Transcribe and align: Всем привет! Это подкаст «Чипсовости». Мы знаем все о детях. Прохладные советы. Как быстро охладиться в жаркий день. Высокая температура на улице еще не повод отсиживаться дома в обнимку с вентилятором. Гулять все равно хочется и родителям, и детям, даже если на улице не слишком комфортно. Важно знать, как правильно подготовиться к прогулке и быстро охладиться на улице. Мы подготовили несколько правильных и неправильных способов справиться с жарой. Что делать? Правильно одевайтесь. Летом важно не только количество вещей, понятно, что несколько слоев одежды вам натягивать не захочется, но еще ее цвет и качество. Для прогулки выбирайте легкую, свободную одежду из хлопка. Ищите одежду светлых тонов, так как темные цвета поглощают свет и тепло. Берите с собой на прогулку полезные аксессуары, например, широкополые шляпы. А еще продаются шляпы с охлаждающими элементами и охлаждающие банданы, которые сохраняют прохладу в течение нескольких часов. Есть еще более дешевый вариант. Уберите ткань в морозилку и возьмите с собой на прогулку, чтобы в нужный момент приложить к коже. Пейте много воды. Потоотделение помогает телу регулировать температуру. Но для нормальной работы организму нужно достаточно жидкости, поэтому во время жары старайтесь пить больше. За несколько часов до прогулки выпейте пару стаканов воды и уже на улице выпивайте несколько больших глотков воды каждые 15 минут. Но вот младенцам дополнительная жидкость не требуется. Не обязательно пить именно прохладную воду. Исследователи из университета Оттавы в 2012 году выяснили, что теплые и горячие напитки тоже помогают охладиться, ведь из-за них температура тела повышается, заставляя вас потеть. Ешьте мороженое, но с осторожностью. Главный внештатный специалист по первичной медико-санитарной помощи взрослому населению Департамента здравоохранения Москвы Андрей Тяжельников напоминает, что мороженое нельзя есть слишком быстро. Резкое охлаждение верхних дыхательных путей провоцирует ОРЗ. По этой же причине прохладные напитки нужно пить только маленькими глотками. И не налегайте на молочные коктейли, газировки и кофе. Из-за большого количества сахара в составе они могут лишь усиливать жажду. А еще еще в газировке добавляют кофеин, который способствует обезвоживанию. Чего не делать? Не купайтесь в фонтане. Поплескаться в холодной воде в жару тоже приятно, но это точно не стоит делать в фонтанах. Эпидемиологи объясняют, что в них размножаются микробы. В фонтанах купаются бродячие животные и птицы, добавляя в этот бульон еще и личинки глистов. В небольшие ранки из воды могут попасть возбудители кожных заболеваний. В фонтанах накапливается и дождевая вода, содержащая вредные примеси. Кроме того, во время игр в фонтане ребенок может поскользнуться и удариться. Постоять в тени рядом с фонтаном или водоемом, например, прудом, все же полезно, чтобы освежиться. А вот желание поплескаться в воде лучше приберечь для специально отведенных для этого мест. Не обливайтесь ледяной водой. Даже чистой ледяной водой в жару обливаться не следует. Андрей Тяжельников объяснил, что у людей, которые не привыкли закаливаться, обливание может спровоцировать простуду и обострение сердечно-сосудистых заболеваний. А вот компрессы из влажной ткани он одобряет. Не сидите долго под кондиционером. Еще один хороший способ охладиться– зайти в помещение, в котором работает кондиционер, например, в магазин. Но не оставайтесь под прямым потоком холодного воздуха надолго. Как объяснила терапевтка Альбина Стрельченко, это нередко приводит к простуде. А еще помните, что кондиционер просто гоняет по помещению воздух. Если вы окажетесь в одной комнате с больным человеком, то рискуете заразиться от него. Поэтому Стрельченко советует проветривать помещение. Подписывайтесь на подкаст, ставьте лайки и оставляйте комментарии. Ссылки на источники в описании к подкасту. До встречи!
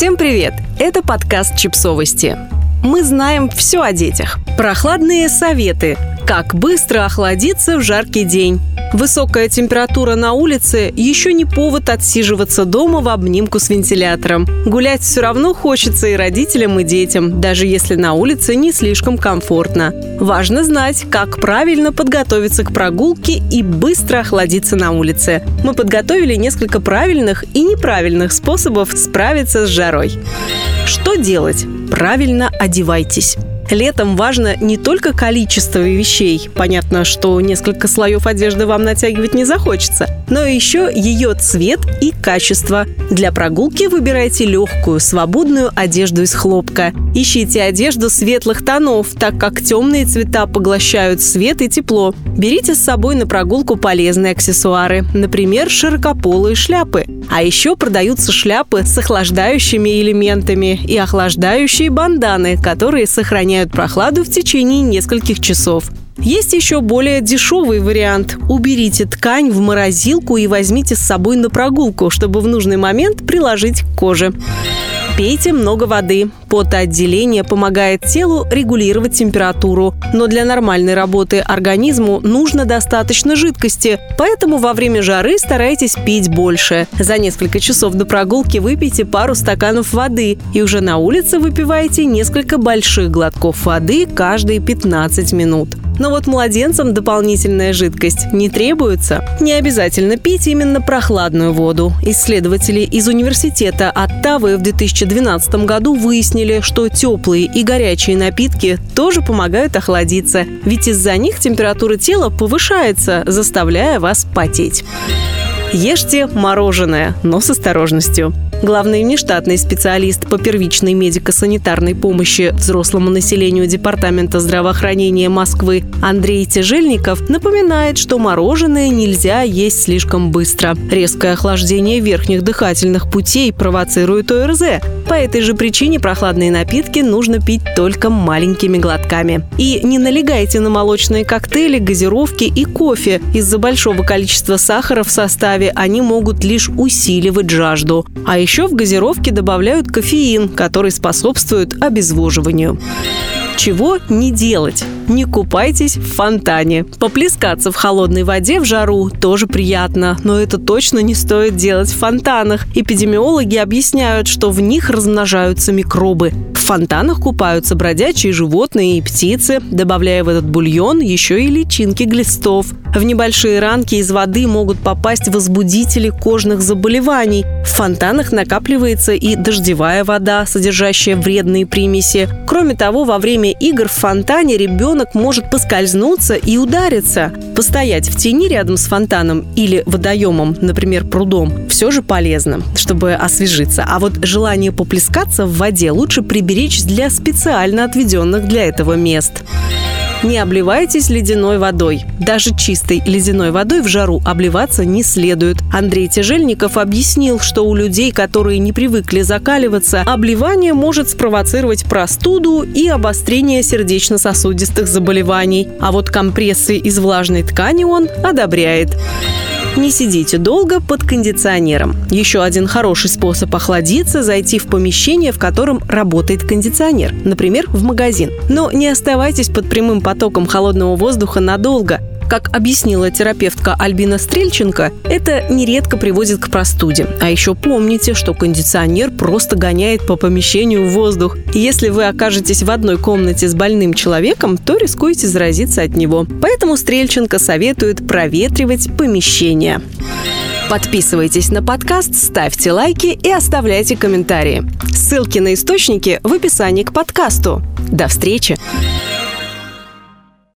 Всем 0.00 0.16
привет! 0.16 0.54
Это 0.78 1.02
подкаст 1.02 1.58
«Чипсовости». 1.58 2.34
Мы 2.82 3.04
знаем 3.04 3.50
все 3.50 3.82
о 3.82 3.92
детях. 3.92 4.38
Прохладные 4.56 5.28
советы. 5.28 5.98
Как 6.26 6.54
быстро 6.54 7.04
охладиться 7.04 7.76
в 7.76 7.82
жаркий 7.82 8.24
день. 8.24 8.62
Высокая 8.92 9.48
температура 9.48 10.16
на 10.16 10.32
улице 10.32 10.92
еще 10.96 11.32
не 11.32 11.44
повод 11.44 11.88
отсиживаться 11.88 12.64
дома 12.64 13.00
в 13.00 13.08
обнимку 13.08 13.60
с 13.60 13.70
вентилятором. 13.70 14.46
Гулять 14.66 15.02
все 15.02 15.20
равно 15.20 15.54
хочется 15.54 16.08
и 16.08 16.16
родителям, 16.16 16.80
и 16.80 16.84
детям, 16.84 17.40
даже 17.40 17.66
если 17.66 17.94
на 17.94 18.14
улице 18.14 18.56
не 18.56 18.72
слишком 18.72 19.16
комфортно. 19.16 19.94
Важно 20.18 20.64
знать, 20.64 21.06
как 21.08 21.40
правильно 21.40 21.92
подготовиться 21.92 22.64
к 22.64 22.72
прогулке 22.72 23.40
и 23.50 23.62
быстро 23.62 24.20
охладиться 24.20 24.74
на 24.74 24.90
улице. 24.90 25.42
Мы 25.62 25.72
подготовили 25.72 26.34
несколько 26.34 26.80
правильных 26.80 27.44
и 27.54 27.62
неправильных 27.62 28.32
способов 28.32 28.90
справиться 28.96 29.66
с 29.66 29.70
жарой. 29.70 30.18
Что 30.84 31.14
делать? 31.14 31.64
Правильно 31.90 32.50
одевайтесь. 32.58 33.36
Летом 33.70 34.16
важно 34.16 34.56
не 34.56 34.76
только 34.76 35.12
количество 35.12 35.78
вещей, 35.78 36.50
понятно, 36.54 37.04
что 37.04 37.40
несколько 37.40 37.86
слоев 37.86 38.26
одежды 38.26 38.66
вам 38.66 38.82
натягивать 38.82 39.32
не 39.34 39.44
захочется, 39.44 40.08
но 40.28 40.44
еще 40.44 40.90
ее 40.92 41.34
цвет 41.34 41.80
и 42.00 42.10
качество. 42.10 42.86
Для 43.10 43.30
прогулки 43.30 43.86
выбирайте 43.86 44.44
легкую, 44.44 44.98
свободную 44.98 45.70
одежду 45.74 46.22
из 46.22 46.34
хлопка. 46.34 46.92
Ищите 47.12 47.62
одежду 47.62 48.08
светлых 48.08 48.64
тонов, 48.64 49.08
так 49.18 49.36
как 49.36 49.60
темные 49.60 50.06
цвета 50.06 50.46
поглощают 50.46 51.20
свет 51.20 51.60
и 51.60 51.68
тепло. 51.68 52.14
Берите 52.36 52.74
с 52.74 52.78
собой 52.78 53.16
на 53.16 53.26
прогулку 53.26 53.76
полезные 53.76 54.32
аксессуары, 54.32 55.04
например, 55.12 55.68
широкополые 55.68 56.54
шляпы. 56.54 57.04
А 57.28 57.42
еще 57.42 57.76
продаются 57.76 58.30
шляпы 58.30 58.84
с 58.84 58.96
охлаждающими 58.96 60.00
элементами 60.00 60.80
и 60.84 60.96
охлаждающие 60.96 61.90
банданы, 61.90 62.56
которые 62.56 63.06
сохраняют 63.06 63.72
прохладу 63.72 64.22
в 64.22 64.30
течение 64.30 64.82
нескольких 64.82 65.40
часов. 65.40 65.90
Есть 66.18 66.52
еще 66.52 66.80
более 66.80 67.22
дешевый 67.22 67.80
вариант. 67.80 68.36
Уберите 68.48 69.06
ткань 69.06 69.50
в 69.50 69.58
морозилку 69.60 70.36
и 70.36 70.46
возьмите 70.46 70.94
с 70.94 71.00
собой 71.00 71.36
на 71.36 71.50
прогулку, 71.50 72.10
чтобы 72.10 72.40
в 72.40 72.46
нужный 72.46 72.76
момент 72.76 73.26
приложить 73.26 73.80
к 73.80 73.98
коже. 73.98 74.32
Пейте 75.20 75.52
много 75.52 75.84
воды. 75.84 76.30
Потоотделение 76.48 77.44
помогает 77.44 78.06
телу 78.06 78.46
регулировать 78.50 79.12
температуру. 79.12 79.94
Но 80.14 80.28
для 80.28 80.46
нормальной 80.46 80.94
работы 80.94 81.40
организму 81.40 82.20
нужно 82.20 82.64
достаточно 82.64 83.36
жидкости, 83.36 84.00
поэтому 84.16 84.56
во 84.56 84.72
время 84.72 85.02
жары 85.02 85.36
старайтесь 85.36 85.94
пить 86.06 86.30
больше. 86.30 86.88
За 86.98 87.18
несколько 87.18 87.60
часов 87.60 87.92
до 87.96 88.06
прогулки 88.06 88.56
выпейте 88.56 89.04
пару 89.04 89.34
стаканов 89.34 89.92
воды 89.92 90.38
и 90.54 90.62
уже 90.62 90.80
на 90.80 90.96
улице 90.96 91.38
выпивайте 91.38 92.06
несколько 92.06 92.56
больших 92.56 93.10
глотков 93.10 93.66
воды 93.66 94.06
каждые 94.06 94.58
15 94.58 95.34
минут. 95.34 95.68
Но 96.00 96.08
вот 96.08 96.26
младенцам 96.26 96.94
дополнительная 96.94 97.74
жидкость 97.74 98.32
не 98.32 98.48
требуется. 98.48 99.22
Не 99.38 99.52
обязательно 99.52 100.16
пить 100.16 100.46
именно 100.46 100.80
прохладную 100.80 101.52
воду. 101.52 101.92
Исследователи 102.02 102.80
из 102.80 103.06
университета 103.06 103.90
Оттавы 103.90 104.56
в 104.56 104.62
2012 104.62 105.66
году 105.66 105.94
выяснили, 105.94 106.60
что 106.62 106.88
теплые 106.88 107.44
и 107.44 107.62
горячие 107.62 108.16
напитки 108.16 108.78
тоже 108.96 109.20
помогают 109.20 109.76
охладиться, 109.76 110.46
ведь 110.64 110.88
из-за 110.88 111.14
них 111.18 111.38
температура 111.38 111.96
тела 111.96 112.30
повышается, 112.30 113.22
заставляя 113.26 114.00
вас 114.00 114.26
потеть. 114.34 114.84
Ешьте 115.74 116.26
мороженое, 116.26 117.14
но 117.22 117.42
с 117.42 117.50
осторожностью. 117.50 118.32
Главный 118.62 119.04
внештатный 119.04 119.56
специалист 119.56 120.28
по 120.28 120.36
первичной 120.36 120.92
медико-санитарной 120.92 121.94
помощи 121.94 122.52
взрослому 122.52 123.08
населению 123.08 123.66
Департамента 123.66 124.38
здравоохранения 124.38 125.30
Москвы 125.30 125.82
Андрей 126.02 126.44
Тяжельников 126.44 127.30
напоминает, 127.30 127.96
что 127.96 128.18
мороженое 128.18 128.90
нельзя 128.90 129.40
есть 129.40 129.84
слишком 129.84 130.30
быстро. 130.30 130.76
Резкое 130.90 131.32
охлаждение 131.32 132.00
верхних 132.00 132.42
дыхательных 132.42 133.10
путей 133.10 133.50
провоцирует 133.50 134.30
ОРЗ. 134.30 134.62
По 135.08 135.14
этой 135.14 135.40
же 135.40 135.54
причине 135.54 135.98
прохладные 135.98 136.50
напитки 136.52 137.00
нужно 137.00 137.40
пить 137.40 137.62
только 137.74 138.10
маленькими 138.10 138.76
глотками. 138.76 139.42
И 139.56 139.80
не 139.82 139.98
налегайте 139.98 140.60
на 140.60 140.68
молочные 140.68 141.24
коктейли, 141.24 141.78
газировки 141.78 142.44
и 142.44 142.66
кофе. 142.66 143.22
Из-за 143.32 143.56
большого 143.56 144.02
количества 144.02 144.58
сахара 144.58 145.02
в 145.02 145.10
составе 145.10 145.72
они 145.74 146.02
могут 146.02 146.44
лишь 146.44 146.68
усиливать 146.68 147.48
жажду. 147.48 148.06
А 148.26 148.38
еще 148.38 148.49
еще 148.50 148.66
в 148.66 148.74
газировке 148.74 149.30
добавляют 149.30 149.86
кофеин, 149.86 150.48
который 150.48 150.90
способствует 150.90 151.80
обезвоживанию. 151.80 152.80
Чего 153.56 153.98
не 154.08 154.32
делать? 154.32 154.84
Не 155.06 155.24
купайтесь 155.24 155.96
в 155.96 156.14
фонтане. 156.14 156.82
Поплескаться 156.82 157.70
в 157.70 157.76
холодной 157.76 158.24
воде 158.24 158.58
в 158.58 158.64
жару 158.64 159.08
тоже 159.08 159.46
приятно, 159.46 160.16
но 160.24 160.40
это 160.40 160.58
точно 160.58 160.98
не 160.98 161.14
стоит 161.14 161.54
делать 161.54 161.90
в 161.90 161.98
фонтанах. 161.98 162.66
Эпидемиологи 162.74 163.56
объясняют, 163.56 164.26
что 164.26 164.50
в 164.50 164.60
них 164.60 164.90
размножаются 164.90 165.72
микробы. 165.72 166.32
В 166.70 166.72
фонтанах 166.72 167.18
купаются 167.18 167.74
бродячие 167.74 168.32
животные 168.32 168.98
и 168.98 169.02
птицы, 169.02 169.58
добавляя 169.72 170.22
в 170.22 170.28
этот 170.28 170.48
бульон 170.48 171.00
еще 171.00 171.42
и 171.42 171.48
личинки 171.48 172.04
глистов. 172.04 172.66
В 172.94 173.02
небольшие 173.02 173.58
ранки 173.58 173.96
из 173.96 174.12
воды 174.12 174.46
могут 174.46 174.78
попасть 174.78 175.26
возбудители 175.26 176.10
кожных 176.10 176.60
заболеваний. 176.60 177.44
В 177.64 177.70
фонтанах 177.70 178.30
накапливается 178.30 179.14
и 179.14 179.34
дождевая 179.34 180.04
вода, 180.04 180.46
содержащая 180.46 181.16
вредные 181.16 181.66
примеси. 181.66 182.28
Кроме 182.46 182.76
того, 182.76 183.02
во 183.02 183.18
время 183.18 183.50
игр 183.50 183.88
в 183.88 183.92
фонтане 183.92 184.56
ребенок 184.56 185.16
может 185.16 185.50
поскользнуться 185.50 186.34
и 186.34 186.56
удариться. 186.56 187.32
Постоять 187.60 188.08
в 188.08 188.16
тени 188.16 188.48
рядом 188.48 188.78
с 188.78 188.86
фонтаном 188.86 189.44
или 189.54 189.82
водоемом, 189.84 190.56
например, 190.62 191.04
прудом, 191.06 191.68
все 191.68 191.90
же 191.90 192.00
полезно, 192.00 192.62
чтобы 192.74 193.12
освежиться. 193.12 193.84
А 193.86 193.98
вот 193.98 194.24
желание 194.24 194.72
поплескаться 194.72 195.44
в 195.44 195.58
воде 195.58 195.90
лучше 195.90 196.22
приберечь 196.22 196.82
для 196.84 197.10
специально 197.10 197.84
отведенных 197.84 198.48
для 198.48 198.64
этого 198.64 198.94
мест. 198.94 199.44
Не 200.22 200.36
обливайтесь 200.36 201.08
ледяной 201.08 201.56
водой. 201.56 202.04
Даже 202.18 202.54
чистой 202.54 203.02
ледяной 203.06 203.52
водой 203.52 203.80
в 203.80 203.88
жару 203.88 204.20
обливаться 204.26 204.84
не 204.84 205.02
следует. 205.02 205.56
Андрей 205.72 206.08
Тяжельников 206.08 206.76
объяснил, 206.76 207.40
что 207.40 207.62
у 207.62 207.74
людей, 207.74 208.12
которые 208.12 208.58
не 208.58 208.74
привыкли 208.74 209.22
закаливаться, 209.22 210.02
обливание 210.02 210.74
может 210.74 211.08
спровоцировать 211.08 211.84
простуду 211.84 212.62
и 212.62 212.86
обострение 212.86 213.62
сердечно-сосудистых 213.62 214.86
заболеваний. 214.86 215.68
А 215.80 215.90
вот 215.90 216.10
компрессы 216.10 216.76
из 216.76 216.98
влажной 216.98 217.42
ткани 217.42 217.84
он 217.84 218.06
одобряет. 218.22 218.90
Не 219.76 219.90
сидите 219.90 220.38
долго 220.38 220.80
под 220.80 221.04
кондиционером. 221.04 221.94
Еще 222.10 222.42
один 222.42 222.66
хороший 222.66 223.08
способ 223.08 223.54
охладиться– 223.54 224.22
зайти 224.24 224.58
в 224.58 224.66
помещение, 224.66 225.30
в 225.32 225.38
котором 225.38 225.80
работает 225.88 226.42
кондиционер, 226.42 227.14
например, 227.24 227.66
в 227.68 227.84
магазин. 227.84 228.30
Но 228.48 228.70
не 228.72 228.88
оставайтесь 228.88 229.48
под 229.48 229.68
прямым 229.68 230.00
потоком 230.00 230.46
холодного 230.46 230.96
воздуха 230.96 231.40
надолго. 231.40 232.00
Как 232.30 232.56
объяснила 232.56 233.10
терапевтка 233.10 233.74
Альбина 233.76 234.16
Стрельченко, 234.16 234.92
это 235.02 235.52
нередко 235.52 235.96
приводит 235.96 236.38
к 236.38 236.48
простуде. 236.48 237.08
А 237.20 237.28
еще 237.28 237.56
помните, 237.56 238.14
что 238.14 238.34
кондиционер 238.34 239.10
просто 239.10 239.56
гоняет 239.56 240.06
по 240.06 240.14
помещению 240.14 240.88
воздух. 240.88 241.36
Если 241.52 241.88
вы 241.88 242.06
окажетесь 242.06 242.62
в 242.62 242.70
одной 242.70 242.98
комнате 242.98 243.48
с 243.48 243.54
больным 243.56 243.94
человеком, 243.94 244.58
то 244.58 244.76
рискуете 244.76 245.26
заразиться 245.26 245.82
от 245.82 245.96
него. 245.96 246.24
Поэтому 246.40 246.76
Стрельченко 246.76 247.40
советует 247.40 248.06
проветривать 248.06 248.96
помещение. 248.96 249.80
Подписывайтесь 250.68 251.50
на 251.50 251.64
подкаст, 251.64 252.14
ставьте 252.14 252.70
лайки 252.70 253.18
и 253.20 253.28
оставляйте 253.32 253.96
комментарии. 253.96 254.62
Ссылки 254.94 255.40
на 255.40 255.54
источники 255.54 256.20
в 256.22 256.32
описании 256.32 256.84
к 256.84 256.92
подкасту. 256.92 257.60
До 257.90 258.06
встречи! 258.06 258.56